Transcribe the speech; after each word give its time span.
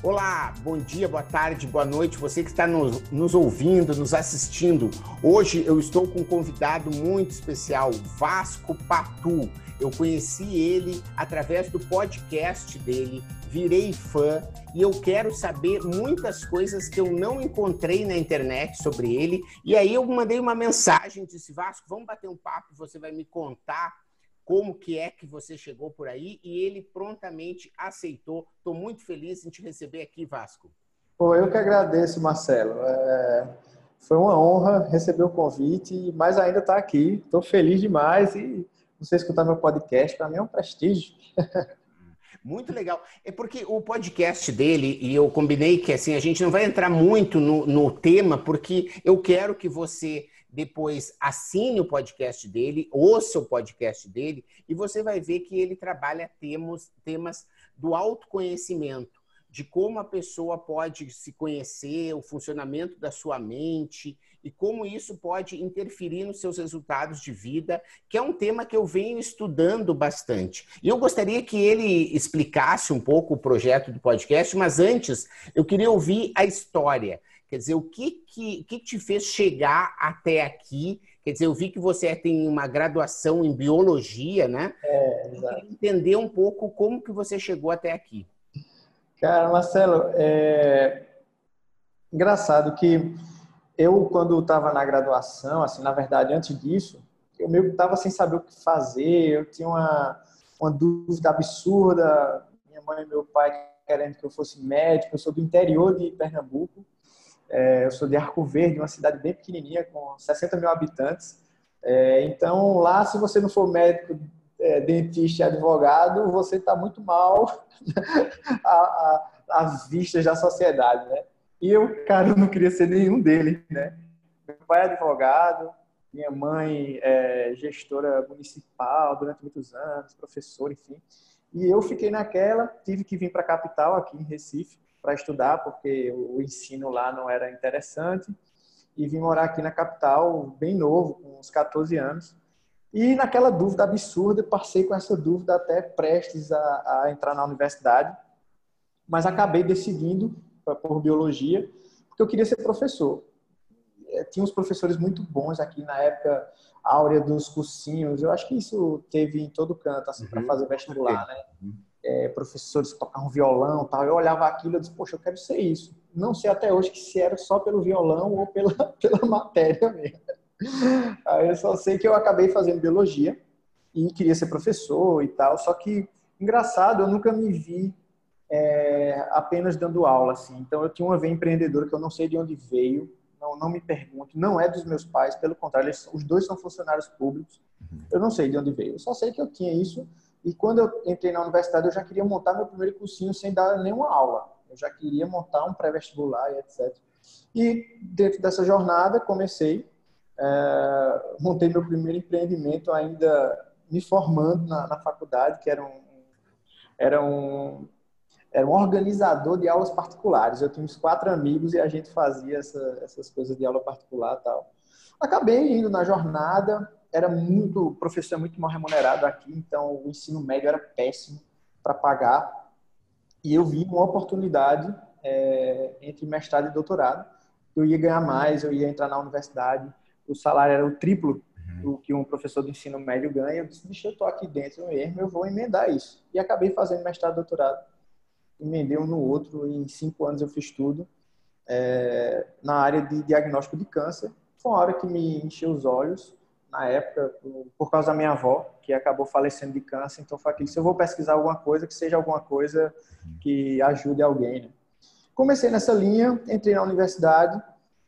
Olá, 0.00 0.54
bom 0.60 0.78
dia, 0.78 1.08
boa 1.08 1.24
tarde, 1.24 1.66
boa 1.66 1.84
noite, 1.84 2.18
você 2.18 2.44
que 2.44 2.50
está 2.50 2.68
nos, 2.68 3.10
nos, 3.10 3.34
ouvindo, 3.34 3.96
nos 3.96 4.14
assistindo. 4.14 4.92
Hoje 5.20 5.64
eu 5.66 5.80
estou 5.80 6.06
com 6.06 6.20
um 6.20 6.24
convidado 6.24 6.88
muito 6.88 7.32
especial, 7.32 7.90
Vasco 8.16 8.76
Patu. 8.86 9.50
Eu 9.80 9.90
conheci 9.90 10.56
ele 10.56 11.02
através 11.16 11.68
do 11.68 11.80
podcast 11.80 12.78
dele, 12.78 13.24
virei 13.50 13.92
fã 13.92 14.40
e 14.72 14.82
eu 14.82 14.92
quero 14.92 15.34
saber 15.34 15.80
muitas 15.82 16.44
coisas 16.44 16.88
que 16.88 17.00
eu 17.00 17.10
não 17.10 17.40
encontrei 17.40 18.06
na 18.06 18.16
internet 18.16 18.80
sobre 18.80 19.16
ele. 19.16 19.42
E 19.64 19.76
aí 19.76 19.94
eu 19.94 20.06
mandei 20.06 20.38
uma 20.38 20.54
mensagem, 20.54 21.24
disse, 21.24 21.52
Vasco, 21.52 21.88
vamos 21.88 22.06
bater 22.06 22.30
um 22.30 22.36
papo, 22.36 22.68
você 22.76 23.00
vai 23.00 23.10
me 23.10 23.24
contar 23.24 23.92
como 24.48 24.74
que 24.74 24.98
é 24.98 25.10
que 25.10 25.26
você 25.26 25.58
chegou 25.58 25.90
por 25.90 26.08
aí 26.08 26.40
e 26.42 26.64
ele 26.64 26.80
prontamente 26.80 27.70
aceitou. 27.76 28.46
Estou 28.56 28.72
muito 28.72 29.04
feliz 29.04 29.44
em 29.44 29.50
te 29.50 29.60
receber 29.60 30.00
aqui, 30.00 30.24
Vasco. 30.24 30.70
Pô, 31.18 31.34
eu 31.34 31.50
que 31.50 31.56
agradeço, 31.58 32.18
Marcelo. 32.18 32.80
É... 32.80 33.58
Foi 34.00 34.16
uma 34.16 34.40
honra 34.40 34.88
receber 34.88 35.22
o 35.22 35.28
convite, 35.28 36.10
mas 36.16 36.38
ainda 36.38 36.60
está 36.60 36.78
aqui. 36.78 37.22
Estou 37.22 37.42
feliz 37.42 37.78
demais 37.78 38.34
e 38.36 38.66
você 38.98 39.16
escutar 39.16 39.44
meu 39.44 39.56
podcast 39.56 40.16
para 40.16 40.30
mim 40.30 40.38
é 40.38 40.42
um 40.42 40.46
prestígio. 40.46 41.14
Muito 42.42 42.72
legal. 42.72 43.02
É 43.24 43.30
porque 43.30 43.64
o 43.66 43.80
podcast 43.80 44.50
dele, 44.52 44.98
e 45.00 45.14
eu 45.14 45.28
combinei 45.30 45.78
que 45.78 45.92
assim, 45.92 46.14
a 46.14 46.20
gente 46.20 46.42
não 46.42 46.50
vai 46.50 46.64
entrar 46.64 46.88
muito 46.88 47.40
no, 47.40 47.66
no 47.66 47.90
tema, 47.90 48.38
porque 48.38 48.90
eu 49.04 49.18
quero 49.18 49.54
que 49.54 49.68
você 49.68 50.28
depois 50.50 51.12
assine 51.20 51.80
o 51.80 51.84
podcast 51.84 52.48
dele, 52.48 52.88
ouça 52.90 53.38
o 53.38 53.44
podcast 53.44 54.08
dele, 54.08 54.44
e 54.68 54.74
você 54.74 55.02
vai 55.02 55.20
ver 55.20 55.40
que 55.40 55.60
ele 55.60 55.76
trabalha 55.76 56.30
temas, 56.40 56.90
temas 57.04 57.46
do 57.76 57.94
autoconhecimento, 57.94 59.17
de 59.50 59.64
como 59.64 59.98
a 59.98 60.04
pessoa 60.04 60.58
pode 60.58 61.10
se 61.10 61.32
conhecer, 61.32 62.14
o 62.14 62.22
funcionamento 62.22 62.98
da 62.98 63.10
sua 63.10 63.38
mente 63.38 64.18
e 64.44 64.50
como 64.50 64.86
isso 64.86 65.16
pode 65.16 65.62
interferir 65.62 66.24
nos 66.24 66.40
seus 66.40 66.58
resultados 66.58 67.20
de 67.20 67.32
vida, 67.32 67.82
que 68.08 68.16
é 68.16 68.22
um 68.22 68.32
tema 68.32 68.64
que 68.64 68.76
eu 68.76 68.86
venho 68.86 69.18
estudando 69.18 69.94
bastante. 69.94 70.66
E 70.82 70.88
eu 70.88 70.98
gostaria 70.98 71.42
que 71.42 71.58
ele 71.58 72.14
explicasse 72.14 72.92
um 72.92 73.00
pouco 73.00 73.34
o 73.34 73.38
projeto 73.38 73.90
do 73.90 74.00
podcast, 74.00 74.56
mas 74.56 74.78
antes 74.78 75.28
eu 75.54 75.64
queria 75.64 75.90
ouvir 75.90 76.32
a 76.34 76.44
história. 76.44 77.20
Quer 77.48 77.56
dizer, 77.56 77.74
o 77.74 77.82
que, 77.82 78.10
que, 78.26 78.64
que 78.64 78.78
te 78.78 78.98
fez 78.98 79.24
chegar 79.24 79.96
até 79.98 80.42
aqui? 80.42 81.00
Quer 81.24 81.32
dizer, 81.32 81.46
eu 81.46 81.54
vi 81.54 81.70
que 81.70 81.78
você 81.78 82.14
tem 82.14 82.46
uma 82.46 82.66
graduação 82.66 83.42
em 83.42 83.54
biologia, 83.54 84.46
né? 84.46 84.74
É, 84.84 85.62
entender 85.70 86.16
um 86.16 86.28
pouco 86.28 86.70
como 86.70 87.02
que 87.02 87.10
você 87.10 87.38
chegou 87.38 87.70
até 87.70 87.92
aqui. 87.92 88.26
Cara, 89.20 89.48
Marcelo, 89.48 90.12
é 90.14 91.04
engraçado 92.12 92.74
que 92.76 93.16
eu, 93.76 94.06
quando 94.06 94.38
estava 94.38 94.72
na 94.72 94.84
graduação, 94.84 95.62
assim, 95.62 95.82
na 95.82 95.92
verdade, 95.92 96.32
antes 96.32 96.56
disso, 96.58 97.02
eu 97.38 97.48
meio 97.48 97.64
que 97.64 97.70
estava 97.70 97.96
sem 97.96 98.10
saber 98.10 98.36
o 98.36 98.40
que 98.40 98.62
fazer, 98.62 99.28
eu 99.28 99.44
tinha 99.44 99.68
uma, 99.68 100.20
uma 100.60 100.70
dúvida 100.70 101.30
absurda, 101.30 102.46
minha 102.68 102.80
mãe 102.82 103.02
e 103.02 103.06
meu 103.06 103.24
pai 103.24 103.50
querendo 103.84 104.16
que 104.16 104.24
eu 104.24 104.30
fosse 104.30 104.60
médico, 104.60 105.14
eu 105.14 105.18
sou 105.18 105.32
do 105.32 105.40
interior 105.40 105.96
de 105.96 106.10
Pernambuco, 106.12 106.84
é, 107.48 107.86
eu 107.86 107.90
sou 107.90 108.06
de 108.06 108.16
Arco 108.16 108.44
Verde, 108.44 108.78
uma 108.78 108.86
cidade 108.86 109.18
bem 109.18 109.32
pequenininha, 109.32 109.82
com 109.82 110.16
60 110.18 110.58
mil 110.58 110.68
habitantes. 110.68 111.40
É, 111.82 112.22
então, 112.24 112.78
lá, 112.78 113.04
se 113.04 113.18
você 113.18 113.40
não 113.40 113.48
for 113.48 113.66
médico, 113.66 114.18
é, 114.60 114.80
dentista 114.80 115.42
e 115.42 115.46
advogado, 115.46 116.30
você 116.30 116.56
está 116.56 116.74
muito 116.74 117.00
mal 117.00 117.66
às 119.48 119.88
vistas 119.88 120.24
da 120.24 120.34
sociedade, 120.34 121.08
né? 121.08 121.24
E 121.60 121.70
eu, 121.70 122.04
cara, 122.04 122.34
não 122.34 122.48
queria 122.48 122.70
ser 122.70 122.88
nenhum 122.88 123.20
deles, 123.20 123.60
né? 123.70 123.96
Meu 124.46 124.56
pai 124.66 124.82
é 124.82 124.84
advogado, 124.84 125.70
minha 126.12 126.30
mãe 126.30 126.98
é 127.02 127.52
gestora 127.54 128.26
municipal 128.28 129.16
durante 129.16 129.42
muitos 129.42 129.74
anos, 129.74 130.14
professor, 130.14 130.72
enfim. 130.72 131.00
E 131.52 131.66
eu 131.66 131.80
fiquei 131.82 132.10
naquela, 132.10 132.66
tive 132.84 133.04
que 133.04 133.16
vir 133.16 133.30
para 133.30 133.42
a 133.42 133.44
capital, 133.44 133.96
aqui 133.96 134.16
em 134.16 134.22
Recife, 134.22 134.78
para 135.00 135.14
estudar, 135.14 135.58
porque 135.58 136.12
o 136.12 136.40
ensino 136.40 136.90
lá 136.90 137.12
não 137.12 137.28
era 137.28 137.50
interessante. 137.50 138.34
E 138.96 139.06
vim 139.06 139.18
morar 139.18 139.44
aqui 139.44 139.62
na 139.62 139.70
capital, 139.70 140.56
bem 140.58 140.74
novo, 140.74 141.14
com 141.14 141.38
uns 141.38 141.50
14 141.50 141.96
anos. 141.96 142.36
E 142.92 143.14
naquela 143.14 143.50
dúvida 143.50 143.84
absurda, 143.84 144.42
passei 144.42 144.84
com 144.84 144.94
essa 144.94 145.16
dúvida 145.16 145.56
até 145.56 145.82
prestes 145.82 146.50
a, 146.50 147.02
a 147.02 147.10
entrar 147.10 147.34
na 147.34 147.44
universidade. 147.44 148.16
Mas 149.06 149.26
acabei 149.26 149.62
decidindo 149.62 150.34
por 150.82 151.00
biologia, 151.00 151.70
porque 152.08 152.22
eu 152.22 152.26
queria 152.26 152.44
ser 152.44 152.56
professor. 152.56 153.24
É, 154.08 154.24
tinha 154.24 154.42
uns 154.42 154.50
professores 154.50 154.96
muito 154.96 155.22
bons 155.22 155.60
aqui 155.60 155.82
na 155.82 155.98
época 155.98 156.50
áurea 156.82 157.20
dos 157.20 157.48
cursinhos. 157.48 158.22
Eu 158.22 158.30
acho 158.30 158.46
que 158.48 158.56
isso 158.56 159.04
teve 159.10 159.40
em 159.40 159.48
todo 159.48 159.74
canto, 159.74 160.08
assim, 160.10 160.24
uhum. 160.24 160.30
para 160.30 160.42
fazer 160.44 160.66
vestibular, 160.66 161.26
né? 161.26 161.42
Uhum 161.62 161.88
é, 162.04 162.28
professores 162.28 162.92
que 162.92 162.98
tocavam 162.98 163.28
violão 163.28 163.84
tal. 163.84 164.04
Eu 164.04 164.14
olhava 164.14 164.46
aquilo 164.46 164.76
e 164.76 164.80
disse, 164.80 164.92
poxa, 164.92 165.16
eu 165.16 165.20
quero 165.20 165.36
ser 165.36 165.58
isso. 165.58 165.96
Não 166.14 166.32
sei 166.34 166.50
até 166.50 166.72
hoje 166.72 166.90
que 166.90 166.98
se 166.98 167.20
era 167.20 167.36
só 167.36 167.58
pelo 167.58 167.82
violão 167.82 168.34
ou 168.34 168.46
pela, 168.46 168.72
pela 169.00 169.26
matéria 169.26 169.90
mesmo. 169.92 170.20
Aí 171.26 171.48
eu 171.48 171.56
só 171.56 171.76
sei 171.76 171.98
que 171.98 172.06
eu 172.06 172.14
acabei 172.14 172.48
fazendo 172.48 172.80
biologia 172.80 173.38
e 173.94 174.12
queria 174.12 174.34
ser 174.34 174.46
professor 174.46 175.22
e 175.22 175.28
tal. 175.28 175.56
Só 175.58 175.72
que, 175.74 176.08
engraçado, 176.40 177.02
eu 177.02 177.08
nunca 177.08 177.32
me 177.32 177.52
vi 177.52 177.94
é, 178.50 179.28
apenas 179.30 179.76
dando 179.76 180.06
aula, 180.06 180.32
assim. 180.32 180.58
Então, 180.58 180.82
eu 180.82 180.88
tinha 180.88 181.06
uma 181.06 181.18
veia 181.18 181.32
empreendedora 181.32 181.86
que 181.86 181.94
eu 181.94 181.98
não 181.98 182.10
sei 182.10 182.28
de 182.28 182.36
onde 182.38 182.54
veio, 182.54 183.12
não, 183.40 183.56
não 183.56 183.68
me 183.68 183.80
pergunte, 183.80 184.36
não 184.38 184.60
é 184.60 184.68
dos 184.68 184.84
meus 184.84 185.04
pais, 185.04 185.36
pelo 185.36 185.54
contrário, 185.54 185.86
eles, 185.86 186.08
os 186.12 186.24
dois 186.24 186.44
são 186.44 186.56
funcionários 186.56 187.08
públicos. 187.08 187.60
Eu 188.10 188.18
não 188.18 188.30
sei 188.30 188.48
de 188.48 188.58
onde 188.58 188.72
veio. 188.72 188.94
Eu 188.94 188.98
só 188.98 189.14
sei 189.14 189.32
que 189.32 189.40
eu 189.40 189.46
tinha 189.46 189.72
isso 189.72 190.06
e 190.44 190.52
quando 190.52 190.78
eu 190.80 191.02
entrei 191.06 191.32
na 191.32 191.42
universidade, 191.42 191.86
eu 191.86 191.92
já 191.92 192.02
queria 192.02 192.24
montar 192.24 192.54
meu 192.54 192.66
primeiro 192.66 192.96
cursinho 192.96 193.32
sem 193.32 193.52
dar 193.52 193.78
nenhuma 193.78 194.08
aula. 194.08 194.48
Eu 194.68 194.76
já 194.76 194.90
queria 194.90 195.26
montar 195.26 195.64
um 195.64 195.72
pré-vestibular 195.72 196.52
e 196.52 196.58
etc. 196.58 196.96
E 197.54 197.98
dentro 198.02 198.40
dessa 198.40 198.64
jornada, 198.64 199.20
comecei, 199.20 199.87
é, 200.38 201.36
montei 201.40 201.68
meu 201.68 201.84
primeiro 201.84 202.18
empreendimento 202.18 202.92
ainda 202.92 203.66
me 203.90 204.00
formando 204.00 204.66
na, 204.66 204.86
na 204.86 204.98
faculdade, 204.98 205.58
que 205.60 205.70
era 205.70 205.84
um, 205.84 206.00
era 206.98 207.22
um 207.22 207.88
era 208.50 208.66
um 208.66 208.72
organizador 208.72 209.58
de 209.58 209.68
aulas 209.68 209.90
particulares. 209.90 210.62
Eu 210.62 210.70
tinha 210.70 210.84
uns 210.84 210.96
quatro 210.96 211.30
amigos 211.30 211.74
e 211.74 211.80
a 211.80 211.86
gente 211.86 212.10
fazia 212.10 212.58
essa, 212.58 212.98
essas 213.02 213.28
coisas 213.28 213.56
de 213.56 213.66
aula 213.66 213.78
particular 213.78 214.36
tal. 214.36 214.72
Acabei 215.20 215.76
indo 215.76 215.90
na 215.90 216.02
jornada, 216.02 216.90
era 217.12 217.28
muito, 217.28 217.94
professor 218.00 218.36
é 218.36 218.38
muito 218.38 218.58
mal 218.60 218.70
remunerado 218.70 219.26
aqui, 219.26 219.52
então 219.52 220.02
o 220.02 220.08
ensino 220.08 220.40
médio 220.40 220.68
era 220.68 220.78
péssimo 220.78 221.40
para 221.82 221.92
pagar. 221.92 222.72
E 223.44 223.54
eu 223.54 223.64
vi 223.64 223.84
uma 223.84 224.04
oportunidade 224.04 224.94
é, 225.22 225.96
entre 226.00 226.26
mestrado 226.26 226.68
e 226.68 226.72
doutorado. 226.72 227.28
Eu 227.76 227.84
ia 227.84 227.98
ganhar 227.98 228.20
mais, 228.20 228.64
eu 228.64 228.72
ia 228.72 228.88
entrar 228.88 229.08
na 229.08 229.18
universidade, 229.18 229.92
o 230.32 230.34
salário 230.34 230.74
era 230.74 230.86
o 230.86 230.96
triplo 230.96 231.42
uhum. 231.68 231.80
do 231.82 231.98
que 231.98 232.12
um 232.12 232.24
professor 232.24 232.62
de 232.62 232.70
ensino 232.70 232.98
médio 232.98 233.32
ganha. 233.32 233.60
Eu 233.60 233.66
disse, 233.66 233.86
deixa 233.86 234.08
eu 234.08 234.12
estou 234.12 234.26
aqui 234.26 234.46
dentro 234.46 234.86
mesmo, 234.86 235.20
eu 235.20 235.28
vou 235.28 235.46
emendar 235.46 235.90
isso. 235.90 236.24
E 236.32 236.38
acabei 236.38 236.70
fazendo 236.70 237.04
mestrado 237.04 237.32
e 237.32 237.36
doutorado. 237.36 237.84
Emendei 238.60 238.98
um 238.98 239.06
no 239.06 239.20
outro, 239.20 239.66
e 239.66 239.76
em 239.76 239.88
cinco 239.88 240.26
anos 240.26 240.42
eu 240.42 240.48
fiz 240.48 240.70
tudo 240.70 241.06
é, 241.68 242.46
na 242.62 242.76
área 242.76 243.02
de 243.02 243.22
diagnóstico 243.22 243.76
de 243.76 243.84
câncer. 243.84 244.32
Foi 244.56 244.72
uma 244.72 244.80
hora 244.80 244.94
que 244.94 245.06
me 245.06 245.38
encheu 245.44 245.70
os 245.70 245.84
olhos 245.84 246.34
na 246.70 246.86
época, 246.86 247.34
por 247.78 247.90
causa 247.90 248.08
da 248.08 248.14
minha 248.14 248.32
avó, 248.32 248.74
que 248.82 248.92
acabou 248.92 249.24
falecendo 249.24 249.72
de 249.72 249.80
câncer. 249.80 250.22
Então, 250.22 250.36
foi 250.36 250.52
aquilo, 250.52 250.68
se 250.68 250.78
eu 250.78 250.82
vou 250.82 250.94
pesquisar 250.94 251.34
alguma 251.34 251.56
coisa, 251.56 251.86
que 251.86 251.94
seja 251.94 252.16
alguma 252.16 252.40
coisa 252.40 252.94
que 253.40 253.80
ajude 253.82 254.22
alguém. 254.22 254.62
Né? 254.62 254.68
Comecei 255.34 255.70
nessa 255.70 255.92
linha, 255.92 256.40
entrei 256.48 256.74
na 256.74 256.82
universidade, 256.82 257.62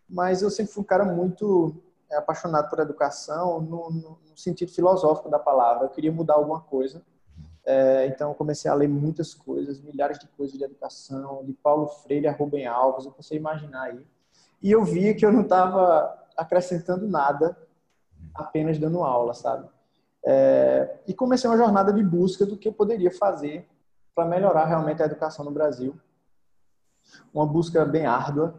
mas 0.08 0.42
eu 0.42 0.50
sempre 0.50 0.72
fui 0.72 0.82
um 0.82 0.86
cara 0.86 1.04
muito 1.04 1.74
é, 2.10 2.16
apaixonado 2.16 2.68
por 2.68 2.80
educação, 2.80 3.60
no, 3.60 3.90
no, 3.90 4.18
sentido 4.36 4.72
filosófico 4.72 5.28
da 5.28 5.38
palavra. 5.38 5.84
Eu 5.84 5.90
queria 5.90 6.10
mudar 6.10 6.34
alguma 6.34 6.60
coisa. 6.60 7.02
É, 7.64 8.06
então, 8.06 8.32
comecei 8.34 8.70
a 8.70 8.74
ler 8.74 8.88
muitas 8.88 9.34
coisas, 9.34 9.80
milhares 9.80 10.18
de 10.18 10.26
coisas 10.28 10.56
de 10.56 10.64
educação, 10.64 11.44
de 11.44 11.52
Paulo 11.52 11.86
Freire 11.86 12.26
a 12.26 12.32
Rubem 12.32 12.66
Alves, 12.66 13.04
eu 13.04 13.12
comecei 13.12 13.36
a 13.36 13.40
imaginar 13.40 13.82
aí. 13.82 14.06
E 14.62 14.70
eu 14.70 14.82
via 14.82 15.14
que 15.14 15.24
eu 15.24 15.32
não 15.32 15.42
estava 15.42 16.18
acrescentando 16.36 17.06
nada 17.06 17.56
apenas 18.34 18.78
dando 18.78 19.02
aula, 19.02 19.34
sabe? 19.34 19.68
É, 20.24 20.98
e 21.06 21.14
comecei 21.14 21.48
uma 21.48 21.56
jornada 21.56 21.92
de 21.92 22.02
busca 22.02 22.44
do 22.44 22.56
que 22.56 22.68
eu 22.68 22.72
poderia 22.72 23.10
fazer 23.10 23.68
para 24.14 24.26
melhorar 24.26 24.66
realmente 24.66 25.02
a 25.02 25.06
educação 25.06 25.44
no 25.44 25.50
Brasil. 25.50 25.98
Uma 27.32 27.46
busca 27.46 27.84
bem 27.84 28.06
árdua, 28.06 28.54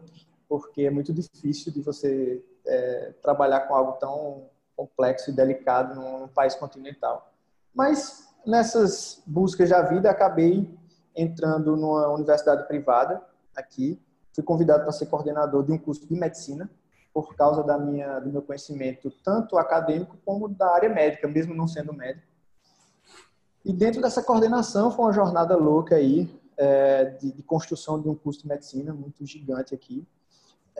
porque 0.48 0.82
é 0.82 0.90
muito 0.90 1.12
difícil 1.12 1.72
de 1.72 1.80
você 1.80 2.44
é, 2.72 3.14
trabalhar 3.22 3.60
com 3.60 3.74
algo 3.74 3.92
tão 3.92 4.46
complexo 4.76 5.30
e 5.30 5.32
delicado 5.32 5.94
num, 5.94 6.20
num 6.20 6.28
país 6.28 6.54
continental. 6.54 7.30
Mas 7.74 8.28
nessas 8.46 9.22
buscas 9.26 9.68
da 9.68 9.82
vida 9.82 10.10
acabei 10.10 10.68
entrando 11.14 11.76
numa 11.76 12.08
universidade 12.08 12.66
privada 12.66 13.22
aqui. 13.54 14.00
Fui 14.34 14.42
convidado 14.42 14.82
para 14.82 14.92
ser 14.92 15.06
coordenador 15.06 15.64
de 15.64 15.72
um 15.72 15.78
curso 15.78 16.06
de 16.06 16.14
medicina 16.14 16.70
por 17.12 17.34
causa 17.36 17.62
da 17.62 17.76
minha, 17.76 18.18
do 18.20 18.30
meu 18.30 18.40
conhecimento 18.40 19.10
tanto 19.22 19.58
acadêmico 19.58 20.16
como 20.24 20.48
da 20.48 20.74
área 20.74 20.88
médica, 20.88 21.28
mesmo 21.28 21.54
não 21.54 21.68
sendo 21.68 21.92
médico. 21.92 22.26
E 23.64 23.72
dentro 23.72 24.00
dessa 24.00 24.22
coordenação 24.22 24.90
foi 24.90 25.04
uma 25.04 25.12
jornada 25.12 25.54
louca 25.56 25.96
aí 25.96 26.28
é, 26.56 27.04
de, 27.04 27.32
de, 27.32 27.42
construção 27.42 28.00
de 28.00 28.08
um 28.08 28.14
curso 28.14 28.40
de 28.40 28.48
medicina 28.48 28.92
muito 28.92 29.24
gigante 29.26 29.74
aqui. 29.74 30.06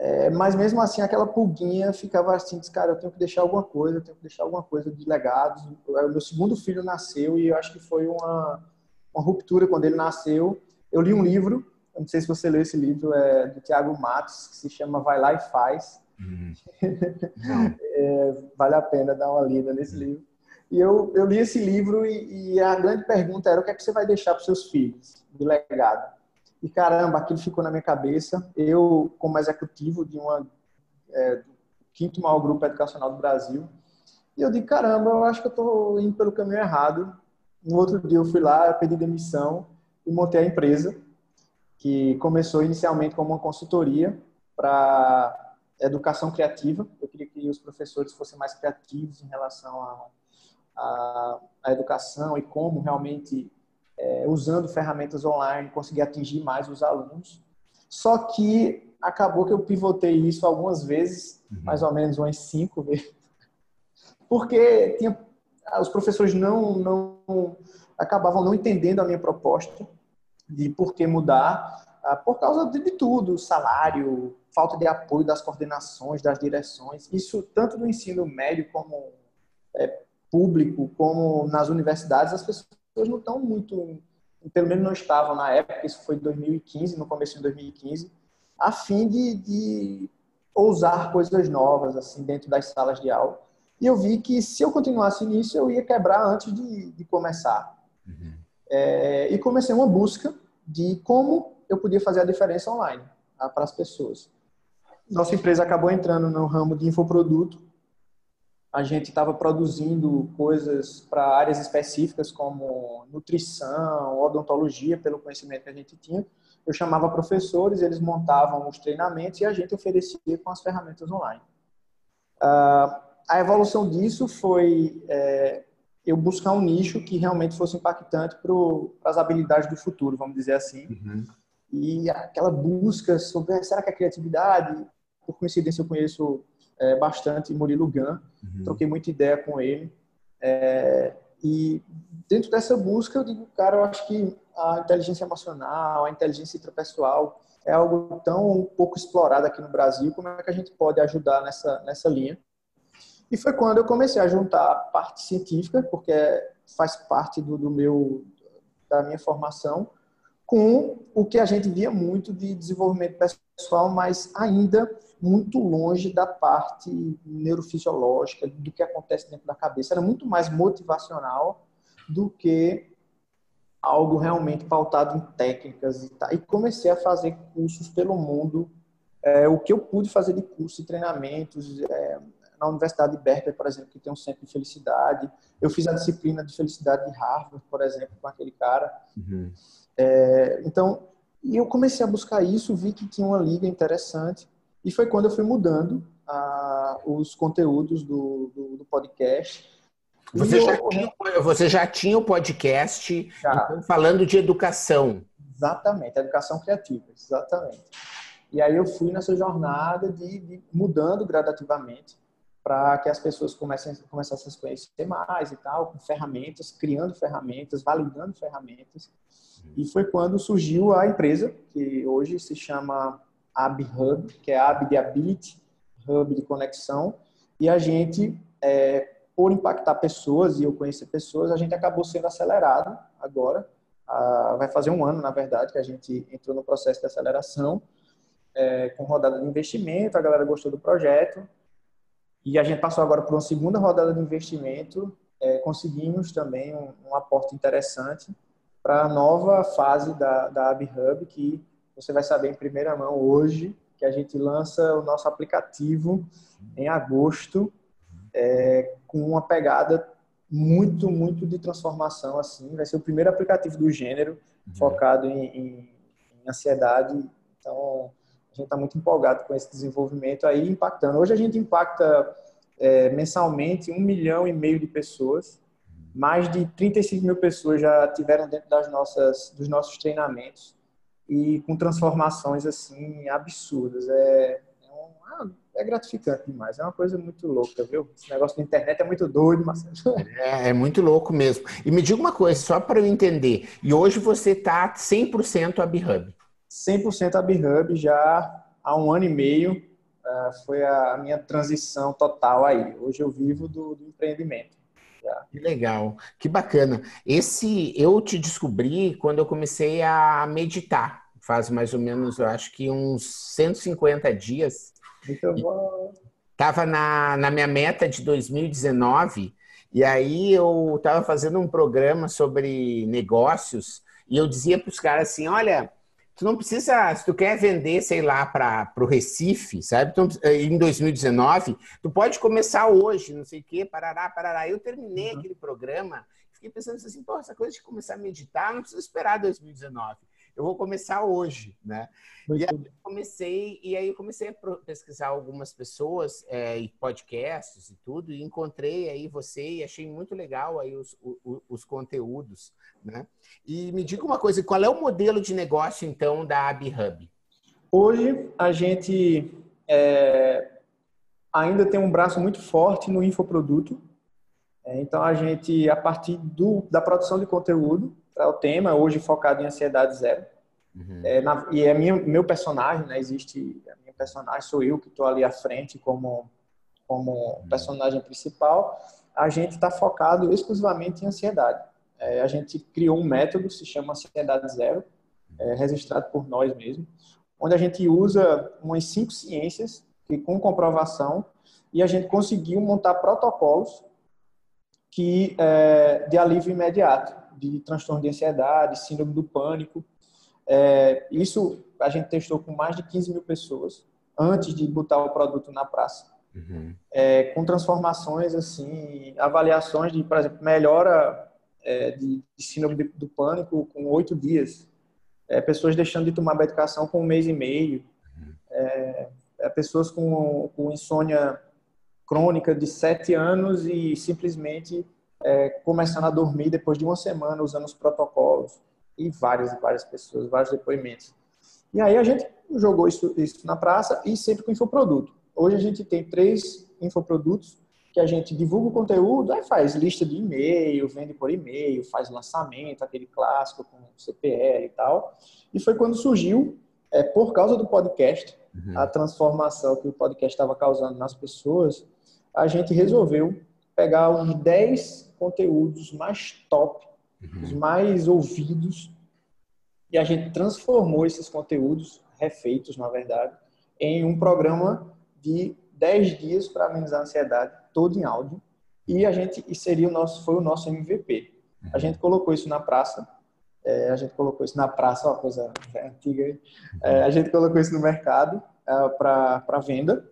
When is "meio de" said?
274.53-274.87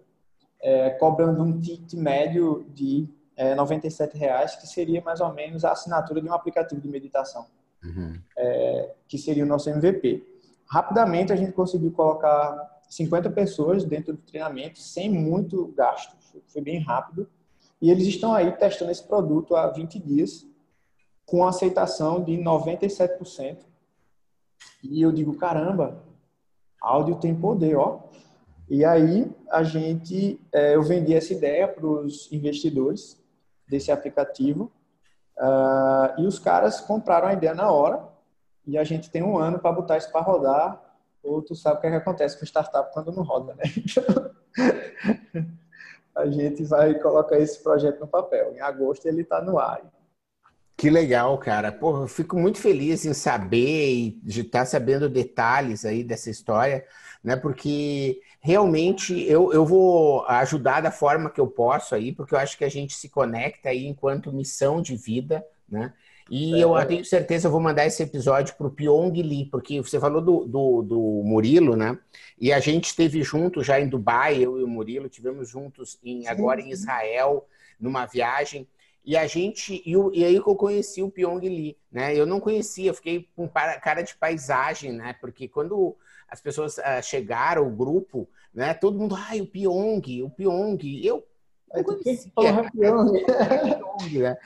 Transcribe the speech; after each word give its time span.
é, 0.62 0.92
cobrando 0.92 1.44
um 1.44 1.60
ticket 1.60 1.94
médio 1.94 2.66
de 2.70 3.10
é, 3.42 3.56
97 3.56 4.16
reais, 4.16 4.56
que 4.56 4.68
seria 4.68 5.02
mais 5.02 5.20
ou 5.20 5.34
menos 5.34 5.66
a 5.66 5.72
assinatura 5.72 6.22
de 6.22 6.30
um 6.30 6.34
aplicativo 6.34 6.80
de 6.80 6.88
meditação, 6.88 7.48
uhum. 7.84 8.22
é, 8.38 8.94
que 9.08 9.18
seria 9.18 9.44
o 9.44 9.48
nosso 9.48 9.68
MVP. 9.68 10.24
Rapidamente 10.70 11.34
a 11.34 11.36
gente 11.36 11.52
conseguiu 11.52 11.92
colocar 11.92 12.80
50 12.88 13.32
pessoas 13.32 13.84
dentro 13.84 14.14
do 14.14 14.22
treinamento 14.22 14.78
sem 14.78 15.10
muito 15.10 15.74
gasto, 15.76 16.16
foi 16.46 16.62
bem 16.62 16.80
rápido. 16.80 17.28
E 17.82 17.90
eles 17.90 18.06
estão 18.06 18.32
aí 18.32 18.52
testando 18.52 18.92
esse 18.92 19.04
produto 19.04 19.56
há 19.56 19.68
20 19.68 19.98
dias, 19.98 20.46
com 21.26 21.44
aceitação 21.48 22.24
de 22.24 22.34
97%. 22.34 23.66
E 24.84 25.02
eu 25.02 25.12
digo, 25.12 25.36
caramba, 25.36 26.04
áudio 26.80 27.16
tem 27.16 27.34
poder, 27.34 27.76
ó. 27.76 28.02
E 28.70 28.86
aí 28.86 29.32
a 29.50 29.64
gente, 29.64 30.40
é, 30.54 30.76
eu 30.76 30.84
vendi 30.84 31.16
essa 31.16 31.34
ideia 31.34 31.68
para 31.68 31.88
os 31.88 32.32
investidores 32.32 33.21
desse 33.72 33.92
aplicativo. 33.92 34.70
Uh, 35.38 36.22
e 36.22 36.28
os 36.28 36.38
caras 36.38 36.82
compraram 36.82 37.30
a 37.30 37.34
ideia 37.34 37.56
na 37.56 37.72
hora 37.72 38.04
e 38.68 38.78
a 38.78 38.84
gente 38.84 39.10
tem 39.10 39.24
um 39.24 39.38
ano 39.38 39.58
para 39.58 39.72
botar 39.72 39.98
isso 39.98 40.12
para 40.12 40.22
rodar. 40.22 40.80
Ou 41.24 41.42
tu 41.42 41.56
sabe 41.56 41.78
o 41.78 41.82
que, 41.82 41.88
é 41.88 41.92
que 41.92 41.96
acontece 41.96 42.38
com 42.38 42.46
startup 42.46 42.94
quando 42.94 43.12
não 43.12 43.24
roda, 43.24 43.56
né? 43.56 43.64
a 46.16 46.28
gente 46.28 46.64
vai 46.66 46.94
colocar 46.96 47.38
esse 47.38 47.64
projeto 47.64 48.00
no 48.00 48.08
papel. 48.08 48.54
Em 48.54 48.60
agosto 48.60 49.06
ele 49.08 49.22
está 49.22 49.42
no 49.42 49.58
ar. 49.58 49.82
Que 50.76 50.90
legal, 50.90 51.38
cara. 51.38 51.72
Pô, 51.72 52.02
eu 52.02 52.08
fico 52.08 52.38
muito 52.38 52.58
feliz 52.58 53.06
em 53.06 53.14
saber 53.14 53.94
e 53.94 54.20
de 54.24 54.42
estar 54.42 54.60
tá 54.60 54.66
sabendo 54.66 55.08
detalhes 55.08 55.86
aí 55.86 56.04
dessa 56.04 56.30
história, 56.30 56.86
né? 57.24 57.36
Porque 57.36 58.20
realmente 58.42 59.22
eu, 59.30 59.54
eu 59.54 59.64
vou 59.64 60.26
ajudar 60.26 60.82
da 60.82 60.92
forma 60.92 61.30
que 61.30 61.40
eu 61.40 61.48
posso 61.48 61.94
aí, 61.94 62.12
porque 62.12 62.34
eu 62.34 62.40
acho 62.40 62.58
que 62.58 62.66
a 62.66 62.70
gente 62.70 62.96
se 62.96 63.08
conecta 63.08 63.70
aí 63.70 63.86
enquanto 63.86 64.34
missão 64.34 64.82
de 64.82 64.98
vida, 64.98 65.46
né? 65.70 65.94
E 66.30 66.56
é, 66.56 66.64
eu 66.64 66.86
tenho 66.88 67.06
certeza 67.06 67.48
eu 67.48 67.52
vou 67.52 67.60
mandar 67.60 67.86
esse 67.86 68.02
episódio 68.02 68.56
para 68.56 68.66
o 68.66 68.72
Pyong 68.72 69.12
Lee, 69.22 69.46
porque 69.46 69.82
você 69.82 70.00
falou 70.00 70.22
do, 70.22 70.46
do, 70.46 70.82
do, 70.82 71.00
Murilo, 71.26 71.76
né? 71.76 72.00
E 72.40 72.52
a 72.52 72.60
gente 72.60 72.86
esteve 72.86 73.22
junto 73.22 73.62
já 73.62 73.80
em 73.80 73.88
Dubai, 73.88 74.38
eu 74.38 74.58
e 74.60 74.64
o 74.64 74.68
Murilo, 74.68 75.10
tivemos 75.10 75.50
juntos 75.50 76.00
em, 76.04 76.28
agora 76.28 76.62
em 76.62 76.72
Israel, 76.72 77.46
numa 77.80 78.06
viagem. 78.06 78.68
E 79.04 79.18
a 79.18 79.28
gente, 79.28 79.84
e, 79.86 79.98
o, 79.98 80.12
e 80.14 80.24
aí 80.24 80.42
que 80.42 80.50
eu 80.50 80.56
conheci 80.56 81.04
o 81.04 81.12
Pyong 81.12 81.42
Lee, 81.42 81.78
né? 81.92 82.16
Eu 82.16 82.26
não 82.26 82.40
conhecia, 82.40 82.94
fiquei 82.94 83.28
com 83.36 83.48
cara 83.48 84.02
de 84.02 84.16
paisagem, 84.16 84.94
né? 84.94 85.14
Porque 85.20 85.50
quando 85.50 85.98
as 86.32 86.40
pessoas 86.40 86.78
uh, 86.78 87.04
chegaram, 87.04 87.68
o 87.68 87.76
grupo, 87.76 88.28
né? 88.54 88.74
Todo 88.74 88.98
mundo, 88.98 89.16
ai, 89.16 89.42
o 89.42 89.46
Pyong, 89.46 90.24
o 90.24 90.30
Pyong. 90.30 90.80
Eu, 91.06 91.24
Aí, 91.74 91.84
né? 94.20 94.38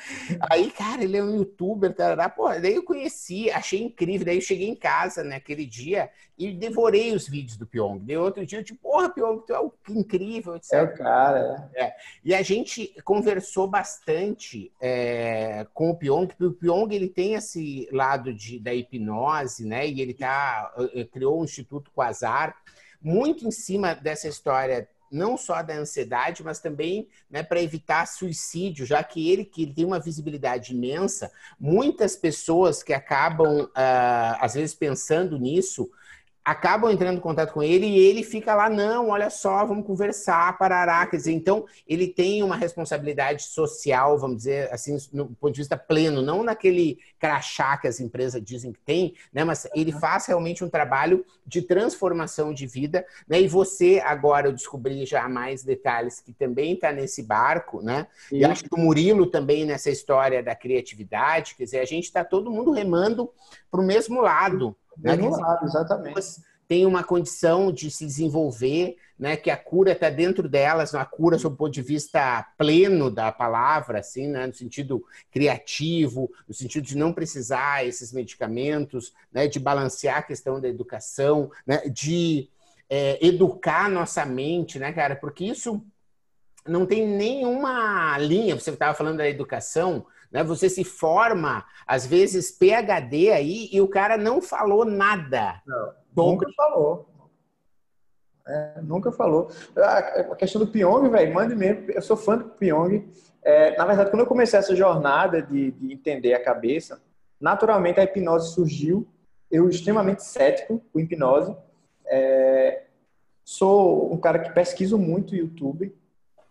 Aí, 0.49 0.71
cara, 0.71 1.03
ele 1.03 1.17
é 1.17 1.23
um 1.23 1.37
youtuber, 1.37 1.93
tarará. 1.93 2.29
Porra, 2.29 2.59
daí 2.59 2.75
eu 2.75 2.83
conheci, 2.83 3.49
achei 3.49 3.81
incrível. 3.81 4.25
Daí 4.25 4.37
eu 4.37 4.41
cheguei 4.41 4.69
em 4.69 4.75
casa 4.75 5.23
naquele 5.23 5.65
dia 5.65 6.09
e 6.37 6.51
devorei 6.51 7.13
os 7.13 7.27
vídeos 7.27 7.57
do 7.57 7.65
Pyong. 7.65 7.99
Daí 7.99 8.17
outro 8.17 8.45
dia 8.45 8.59
eu 8.59 8.63
tipo, 8.63 8.81
porra, 8.81 9.09
Pyong, 9.09 9.41
tu 9.45 9.53
é 9.53 9.59
o 9.59 9.73
incrível, 9.89 10.55
etc. 10.55 10.73
É 10.73 10.83
o 10.83 10.93
cara. 10.93 11.69
É. 11.73 11.85
é. 11.85 11.95
E 12.23 12.35
a 12.35 12.41
gente 12.41 12.93
conversou 13.03 13.67
bastante 13.67 14.71
é, 14.79 15.65
com 15.73 15.89
o 15.89 15.95
Pyong, 15.95 16.27
porque 16.27 16.45
o 16.45 16.53
Pyong 16.53 16.93
ele 16.93 17.09
tem 17.09 17.33
esse 17.33 17.87
lado 17.91 18.33
de, 18.33 18.59
da 18.59 18.73
hipnose, 18.73 19.65
né? 19.65 19.87
E 19.87 20.01
ele 20.01 20.13
tá, 20.13 20.73
eh, 20.93 21.05
criou 21.05 21.37
o 21.37 21.41
um 21.41 21.43
Instituto 21.43 21.91
Quasar, 21.91 22.55
muito 23.01 23.47
em 23.47 23.51
cima 23.51 23.93
dessa 23.93 24.27
história 24.27 24.87
não 25.15 25.37
só 25.37 25.63
da 25.63 25.75
ansiedade, 25.75 26.43
mas 26.43 26.59
também 26.59 27.07
né, 27.29 27.41
para 27.41 27.61
evitar 27.61 28.05
suicídio, 28.05 28.85
já 28.85 29.03
que 29.03 29.31
ele, 29.31 29.45
que 29.45 29.65
tem 29.65 29.85
uma 29.85 29.99
visibilidade 29.99 30.73
imensa, 30.73 31.31
muitas 31.59 32.15
pessoas 32.15 32.83
que 32.83 32.93
acabam, 32.93 33.63
uh, 33.63 34.37
às 34.39 34.53
vezes, 34.53 34.75
pensando 34.75 35.39
nisso, 35.39 35.89
acabam 36.45 36.91
entrando 36.91 37.17
em 37.17 37.21
contato 37.21 37.51
com 37.51 37.63
ele 37.63 37.87
e 37.87 37.97
ele 37.97 38.21
fica 38.21 38.53
lá, 38.53 38.69
não, 38.69 39.09
olha 39.09 39.31
só, 39.31 39.65
vamos 39.65 39.85
conversar, 39.85 40.55
parará. 40.59 41.03
Quer 41.07 41.17
dizer, 41.17 41.31
então 41.31 41.65
ele 41.87 42.07
tem 42.07 42.43
uma 42.43 42.55
responsabilidade 42.55 43.41
social, 43.43 44.19
vamos 44.19 44.37
dizer 44.37 44.71
assim, 44.71 44.95
no 45.11 45.25
ponto 45.25 45.53
de 45.53 45.61
vista 45.61 45.75
pleno, 45.75 46.21
não 46.21 46.43
naquele 46.43 46.99
crachá 47.17 47.75
que 47.77 47.87
as 47.87 47.99
empresas 47.99 48.39
dizem 48.43 48.71
que 48.71 48.79
tem, 48.79 49.15
né? 49.33 49.43
Mas 49.43 49.67
ele 49.73 49.91
faz 49.91 50.27
realmente 50.27 50.63
um 50.63 50.69
trabalho 50.69 51.25
de 51.47 51.63
transformação 51.63 52.53
de 52.53 52.67
vida, 52.67 53.03
né? 53.27 53.41
E 53.41 53.47
você, 53.47 53.99
agora 54.05 54.47
eu 54.47 54.53
descobri 54.53 55.03
já 55.03 55.27
mais 55.27 55.63
detalhes 55.63 56.19
que 56.19 56.31
também 56.31 56.73
está 56.73 56.91
nesse 56.91 57.23
barco, 57.23 57.81
né? 57.81 58.05
E 58.31 58.45
acho 58.45 58.63
que 58.63 58.75
o 58.75 58.77
Murilo 58.77 59.25
também 59.25 59.65
nessa 59.65 59.89
história 59.89 60.43
da 60.43 60.53
criatividade, 60.53 61.55
quer 61.55 61.63
dizer, 61.63 61.79
a 61.79 61.85
gente 61.85 62.03
está 62.03 62.23
todo 62.23 62.51
mundo 62.51 62.71
remando 62.71 63.31
para 63.71 63.81
o 63.81 63.85
mesmo 63.85 64.21
lado. 64.21 64.75
Né? 64.97 65.15
Lado, 65.15 65.65
exatamente. 65.65 66.21
Tem 66.67 66.85
uma 66.85 67.03
condição 67.03 67.71
de 67.71 67.91
se 67.91 68.05
desenvolver, 68.05 68.97
né? 69.19 69.37
Que 69.37 69.51
a 69.51 69.57
cura 69.57 69.91
está 69.91 70.09
dentro 70.09 70.49
delas, 70.49 70.95
a 70.95 71.05
cura 71.05 71.37
sob 71.37 71.53
o 71.53 71.57
ponto 71.57 71.71
de 71.71 71.81
vista 71.81 72.43
pleno 72.57 73.11
da 73.11 73.31
palavra, 73.31 73.99
assim, 73.99 74.27
né? 74.27 74.47
No 74.47 74.53
sentido 74.53 75.03
criativo, 75.31 76.31
no 76.47 76.53
sentido 76.53 76.83
de 76.83 76.97
não 76.97 77.13
precisar 77.13 77.85
esses 77.85 78.11
medicamentos, 78.11 79.13
né? 79.31 79.47
De 79.47 79.59
balancear 79.59 80.17
a 80.17 80.23
questão 80.23 80.59
da 80.59 80.67
educação, 80.67 81.51
né? 81.67 81.87
De 81.87 82.49
é, 82.89 83.23
educar 83.23 83.89
nossa 83.89 84.25
mente, 84.25 84.79
né, 84.79 84.91
cara? 84.91 85.15
Porque 85.15 85.45
isso 85.45 85.85
não 86.67 86.85
tem 86.85 87.07
nenhuma 87.07 88.17
linha. 88.17 88.55
Você 88.55 88.71
estava 88.71 88.95
falando 88.95 89.17
da 89.17 89.29
educação, 89.29 90.05
né? 90.31 90.43
Você 90.43 90.69
se 90.69 90.83
forma, 90.83 91.65
às 91.85 92.05
vezes, 92.05 92.51
PHD 92.51 93.31
aí, 93.31 93.69
e 93.71 93.81
o 93.81 93.87
cara 93.87 94.17
não 94.17 94.41
falou 94.41 94.85
nada. 94.85 95.61
Não, 95.65 95.93
nunca 96.15 96.47
falou. 96.55 97.09
É, 98.47 98.81
nunca 98.81 99.11
falou. 99.11 99.49
A, 99.77 100.35
questão 100.35 100.61
do 100.61 100.67
Pyong, 100.67 101.09
velho, 101.09 101.33
mande 101.33 101.55
mesmo. 101.55 101.89
Eu 101.89 102.01
sou 102.01 102.15
fã 102.15 102.37
do 102.37 102.49
Pyong. 102.49 103.09
É, 103.41 103.75
na 103.77 103.85
verdade, 103.85 104.09
quando 104.09 104.21
eu 104.21 104.27
comecei 104.27 104.59
essa 104.59 104.75
jornada 104.75 105.41
de, 105.41 105.71
de, 105.71 105.93
entender 105.93 106.33
a 106.33 106.43
cabeça, 106.43 107.01
naturalmente 107.39 107.99
a 107.99 108.03
hipnose 108.03 108.53
surgiu. 108.53 109.07
Eu, 109.49 109.69
extremamente 109.69 110.23
cético 110.23 110.81
com 110.91 110.99
hipnose. 110.99 111.55
É, 112.07 112.83
sou 113.43 114.13
um 114.13 114.17
cara 114.17 114.39
que 114.39 114.51
pesquiso 114.51 114.97
muito 114.97 115.35
YouTube, 115.35 115.95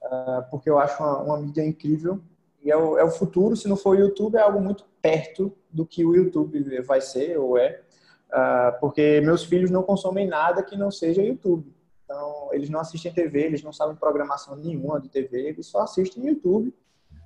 uh, 0.02 0.44
porque 0.50 0.70
eu 0.70 0.78
acho 0.78 1.02
uma, 1.02 1.18
uma 1.18 1.38
mídia 1.38 1.64
incrível 1.64 2.20
e 2.64 2.70
é 2.70 2.76
o, 2.76 2.98
é 2.98 3.04
o 3.04 3.10
futuro, 3.10 3.54
se 3.54 3.68
não 3.68 3.76
for 3.76 3.90
o 3.90 4.00
YouTube, 4.00 4.36
é 4.36 4.40
algo 4.40 4.58
muito 4.58 4.86
perto 5.02 5.54
do 5.70 5.84
que 5.84 6.04
o 6.04 6.14
YouTube 6.14 6.80
vai 6.80 7.00
ser 7.00 7.38
ou 7.38 7.58
é, 7.58 7.82
uh, 8.30 8.80
porque 8.80 9.20
meus 9.20 9.44
filhos 9.44 9.70
não 9.70 9.82
consomem 9.82 10.26
nada 10.26 10.62
que 10.62 10.76
não 10.76 10.90
seja 10.90 11.22
YouTube. 11.22 11.70
Então, 12.04 12.48
eles 12.52 12.70
não 12.70 12.80
assistem 12.80 13.12
TV, 13.12 13.42
eles 13.42 13.62
não 13.62 13.72
sabem 13.72 13.96
programação 13.96 14.56
nenhuma 14.56 15.00
de 15.00 15.08
TV, 15.08 15.48
eles 15.48 15.66
só 15.66 15.80
assistem 15.80 16.26
YouTube 16.26 16.74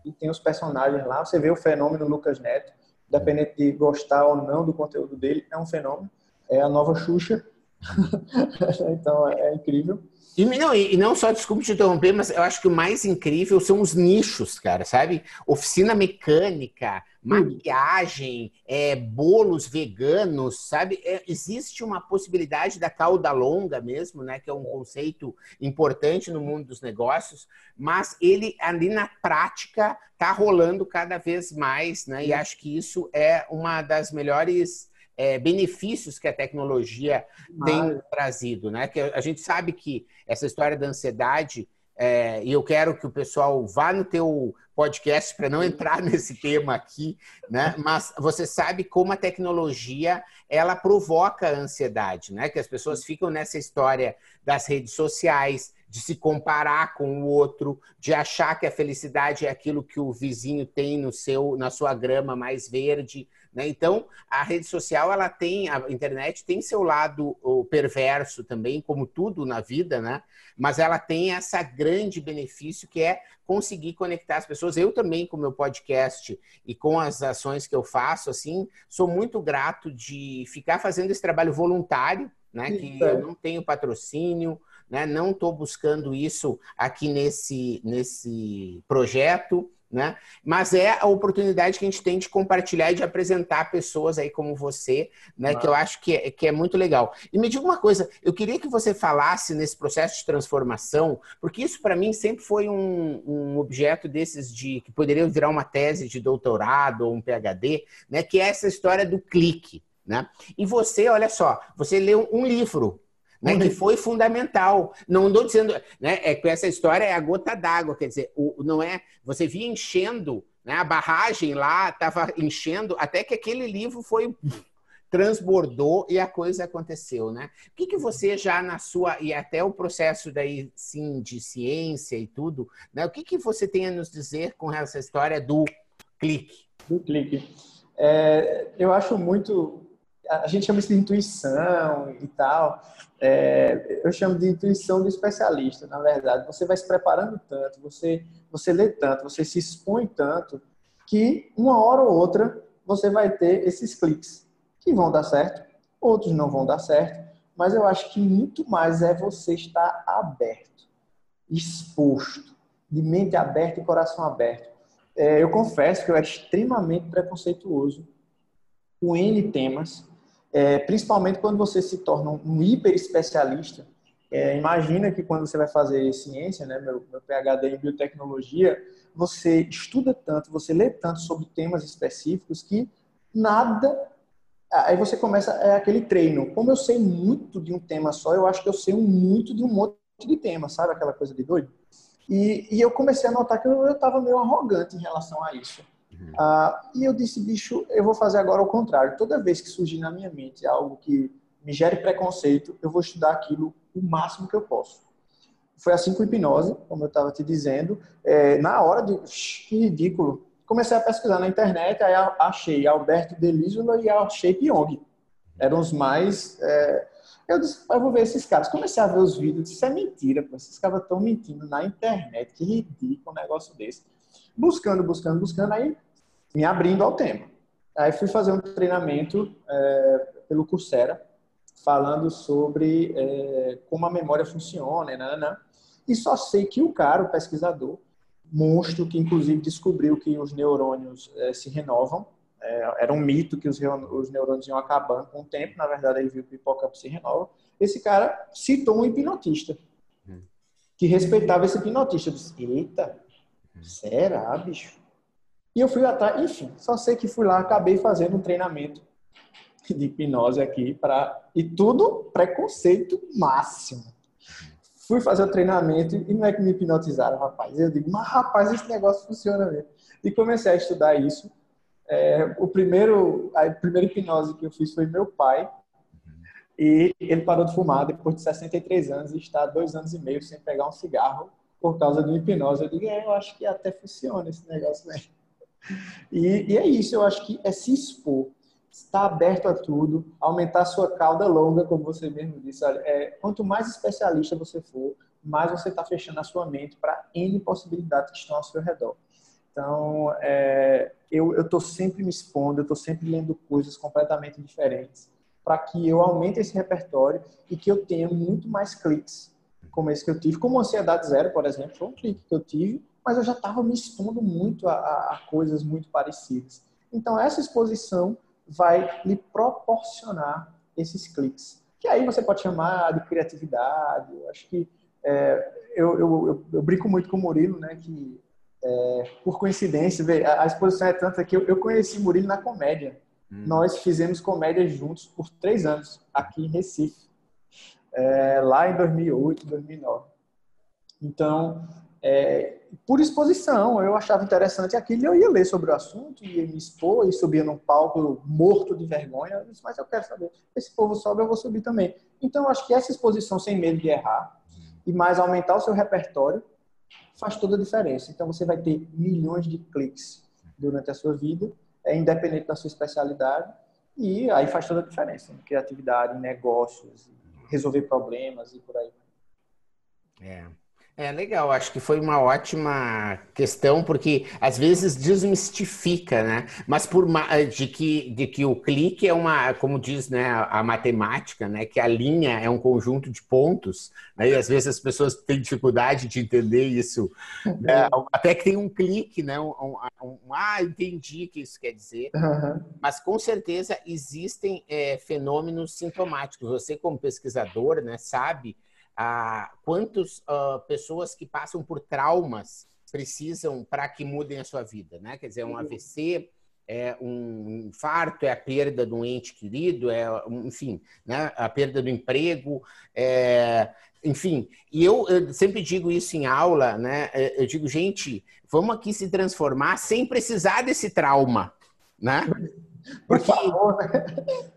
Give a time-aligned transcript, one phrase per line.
[0.04, 1.24] e tem os personagens lá.
[1.24, 2.72] Você vê o fenômeno Lucas Neto,
[3.08, 6.10] independente de gostar ou não do conteúdo dele, é um fenômeno.
[6.48, 7.44] É a nova Xuxa.
[8.92, 10.02] então, é, é incrível.
[10.38, 13.58] E não, e não só, desculpe te interromper, mas eu acho que o mais incrível
[13.58, 15.24] são os nichos, cara, sabe?
[15.44, 21.00] Oficina mecânica, maquiagem, é, bolos veganos, sabe?
[21.04, 24.38] É, existe uma possibilidade da cauda longa mesmo, né?
[24.38, 30.30] Que é um conceito importante no mundo dos negócios, mas ele ali na prática tá
[30.30, 32.24] rolando cada vez mais, né?
[32.24, 34.87] E acho que isso é uma das melhores
[35.18, 37.26] é, benefícios que a tecnologia
[37.64, 38.86] tem trazido, né?
[38.86, 41.68] Que a gente sabe que essa história da ansiedade
[42.00, 46.36] é, e eu quero que o pessoal vá no teu podcast para não entrar nesse
[46.36, 47.18] tema aqui,
[47.50, 47.74] né?
[47.76, 52.48] Mas você sabe como a tecnologia ela provoca a ansiedade, né?
[52.48, 57.80] Que as pessoas ficam nessa história das redes sociais, de se comparar com o outro,
[57.98, 61.94] de achar que a felicidade é aquilo que o vizinho tem no seu, na sua
[61.94, 63.28] grama mais verde,
[63.58, 63.66] né?
[63.66, 67.36] Então, a rede social, ela tem, a internet tem seu lado
[67.68, 70.22] perverso também, como tudo na vida, né?
[70.56, 74.76] Mas ela tem essa grande benefício que é conseguir conectar as pessoas.
[74.76, 79.08] Eu também, com o meu podcast e com as ações que eu faço, assim, sou
[79.08, 82.70] muito grato de ficar fazendo esse trabalho voluntário, né?
[82.70, 85.04] Que eu não tenho patrocínio, né?
[85.04, 89.68] Não estou buscando isso aqui nesse, nesse projeto.
[89.90, 90.16] Né?
[90.44, 94.28] Mas é a oportunidade que a gente tem de compartilhar e de apresentar pessoas aí
[94.28, 95.54] como você, né?
[95.54, 97.14] Que eu acho que é, que é muito legal.
[97.32, 101.62] E me diga uma coisa, eu queria que você falasse nesse processo de transformação, porque
[101.62, 106.06] isso para mim sempre foi um, um, objeto desses de que poderia virar uma tese
[106.06, 108.22] de doutorado ou um PhD, né?
[108.22, 110.28] Que é essa história do clique, né?
[110.58, 113.00] E você, olha só, você leu um livro
[113.40, 114.92] né, que foi fundamental.
[115.06, 118.62] Não estou dizendo, né, é que essa história é a gota d'água, quer dizer, o,
[118.62, 124.02] não é, você via enchendo, né, a barragem lá estava enchendo, até que aquele livro
[124.02, 124.34] foi
[125.10, 127.50] transbordou e a coisa aconteceu, né?
[127.68, 132.16] O que, que você já na sua e até o processo daí sim de ciência
[132.16, 133.06] e tudo, né?
[133.06, 135.64] O que que você tem a nos dizer com essa história do
[136.18, 136.66] clique?
[136.86, 137.48] Do clique,
[137.96, 139.87] é, eu acho muito
[140.28, 142.82] a gente chama isso de intuição e tal.
[143.20, 146.46] É, eu chamo de intuição do especialista, na verdade.
[146.46, 150.60] Você vai se preparando tanto, você, você lê tanto, você se expõe tanto,
[151.06, 154.46] que uma hora ou outra você vai ter esses cliques
[154.80, 155.62] que vão dar certo,
[156.00, 160.88] outros não vão dar certo, mas eu acho que muito mais é você estar aberto,
[161.50, 162.54] exposto,
[162.90, 164.68] de mente aberta e coração aberto.
[165.16, 168.06] É, eu confesso que eu era extremamente preconceituoso
[169.00, 170.07] com N temas,
[170.52, 173.86] é, principalmente quando você se torna um hiper especialista.
[174.30, 178.82] É, imagina que quando você vai fazer ciência, né, meu, meu PhD em biotecnologia,
[179.14, 182.88] você estuda tanto, você lê tanto sobre temas específicos que
[183.34, 184.08] nada.
[184.70, 186.52] Aí você começa é aquele treino.
[186.54, 189.62] Como eu sei muito de um tema só, eu acho que eu sei muito de
[189.62, 191.72] um monte de temas, sabe aquela coisa de doido?
[192.28, 195.82] E, e eu comecei a notar que eu estava meio arrogante em relação a isso.
[196.20, 196.32] Uhum.
[196.38, 199.16] Ah, e eu disse, bicho, eu vou fazer agora o contrário.
[199.16, 201.32] Toda vez que surgir na minha mente algo que
[201.64, 205.00] me gere preconceito, eu vou estudar aquilo o máximo que eu posso.
[205.76, 208.00] Foi assim com hipnose, como eu estava te dizendo.
[208.24, 209.16] É, na hora de.
[209.68, 210.44] Que ridículo.
[210.66, 215.00] Comecei a pesquisar na internet, aí achei Alberto Delísola e achei Pyong.
[215.58, 216.58] Eram os mais.
[216.60, 217.08] É...
[217.48, 218.68] Eu disse, eu vou ver esses caras.
[218.68, 220.56] Comecei a ver os vídeos, isso é mentira, pô.
[220.56, 224.04] esses caras estão mentindo na internet, que ridículo um negócio desse.
[224.54, 225.96] Buscando, buscando, buscando, aí
[226.54, 227.48] me abrindo ao tempo.
[227.96, 231.24] Aí fui fazer um treinamento é, pelo Coursera,
[231.84, 235.56] falando sobre é, como a memória funciona, né, né,
[236.06, 237.98] e só sei que o cara, o pesquisador,
[238.50, 242.26] monstro, que inclusive descobriu que os neurônios é, se renovam,
[242.60, 246.20] é, era um mito que os, os, neurônios iam acabando com o tempo, na verdade
[246.20, 247.50] ele viu que o hipocampo se renova.
[247.78, 249.76] Esse cara citou um hipnotista,
[250.28, 250.40] hum.
[250.96, 252.30] que respeitava esse hipnotista.
[252.30, 253.16] Eu disse, eita,
[253.82, 254.97] será, bicho?
[255.78, 259.00] E eu fui atrás, enfim, só sei que fui lá, acabei fazendo um treinamento
[259.88, 264.02] de hipnose aqui para e tudo preconceito máximo.
[265.06, 267.78] Fui fazer o treinamento e não é que me hipnotizaram, rapaz.
[267.78, 269.88] Eu digo, mas rapaz, esse negócio funciona mesmo.
[270.24, 271.48] E comecei a estudar isso.
[272.08, 275.70] É, o primeiro, a primeira hipnose que eu fiz foi meu pai.
[276.76, 280.42] E ele parou de fumar depois de 63 anos e está dois anos e meio
[280.42, 282.82] sem pegar um cigarro por causa de hipnose.
[282.82, 285.37] Eu digo, é, eu acho que até funciona esse negócio aí.
[286.30, 288.48] E, e é isso, eu acho que é se expor
[288.90, 292.84] estar aberto a tudo, aumentar sua cauda longa, como você mesmo disse.
[292.84, 297.28] Olha, é, quanto mais especialista você for, mais você está fechando a sua mente para
[297.34, 299.16] N possibilidades que estão ao seu redor.
[299.70, 305.30] Então, é, eu estou sempre me expondo, eu estou sempre lendo coisas completamente diferentes,
[305.64, 309.54] para que eu aumente esse repertório e que eu tenha muito mais cliques,
[309.90, 310.58] como esse que eu tive.
[310.58, 313.82] Como Ansiedade Zero, por exemplo, foi um clique que eu tive, mas eu já estava
[313.82, 316.82] me expondo muito a, a coisas muito parecidas.
[317.12, 321.82] Então, essa exposição vai lhe proporcionar esses cliques.
[321.98, 324.32] Que aí você pode chamar de criatividade.
[324.34, 324.88] Eu acho que
[325.24, 327.96] é, eu, eu, eu, eu, brinco muito com o Murilo, né?
[327.96, 328.40] Que
[328.82, 332.58] é, por coincidência, a, a, exposição é tanta que eu, eu conheci o Murilo na
[332.58, 333.20] comédia.
[333.50, 333.64] Hum.
[333.66, 337.28] Nós fizemos comédia juntos por três anos aqui em Recife,
[338.12, 340.26] é, lá em 2008, 2009.
[341.20, 341.88] Então,
[342.22, 346.66] é, por exposição, eu achava interessante aquilo e eu ia ler sobre o assunto, ia
[346.66, 349.56] me expor e subia num palco morto de vergonha.
[349.56, 352.14] Eu disse, mas eu quero saber, esse povo sobe, eu vou subir também.
[352.40, 354.60] Então, eu acho que essa exposição sem medo de errar
[355.06, 356.62] e mais aumentar o seu repertório
[357.36, 358.30] faz toda a diferença.
[358.30, 360.42] Então, você vai ter milhões de cliques
[360.76, 361.70] durante a sua vida,
[362.04, 363.72] é independente da sua especialidade,
[364.16, 367.30] e aí faz toda a diferença em criatividade, em negócios,
[367.68, 369.12] resolver problemas e por aí.
[370.40, 370.66] É.
[371.18, 376.66] É legal, acho que foi uma ótima questão, porque às vezes desmistifica, né?
[376.86, 377.26] Mas por
[377.76, 381.84] de que, de que o clique é uma, como diz né, a matemática, né?
[381.84, 384.50] Que a linha é um conjunto de pontos, né?
[384.50, 387.28] E às vezes as pessoas têm dificuldade de entender isso.
[387.80, 388.08] Né?
[388.14, 388.26] Uhum.
[388.32, 389.58] Até que tem um clique, né?
[389.58, 392.30] Um, um, um, ah, entendi o que isso quer dizer.
[392.32, 392.80] Uhum.
[393.02, 396.68] Mas com certeza existem é, fenômenos sintomáticos.
[396.68, 398.76] Você, como pesquisador, né, sabe
[399.20, 405.18] ah, quantas uh, pessoas que passam por traumas precisam para que mudem a sua vida,
[405.18, 405.36] né?
[405.36, 406.48] Quer dizer, um AVC,
[406.86, 411.50] é um infarto, é a perda de um ente querido, é, enfim, né?
[411.56, 412.80] a perda do emprego,
[413.12, 413.90] é,
[414.22, 414.68] enfim.
[414.92, 417.28] E eu, eu, sempre digo isso em aula, né?
[417.56, 421.72] Eu digo, gente, vamos aqui se transformar sem precisar desse trauma,
[422.16, 422.42] né?
[423.26, 424.70] Porque, Por favor, né?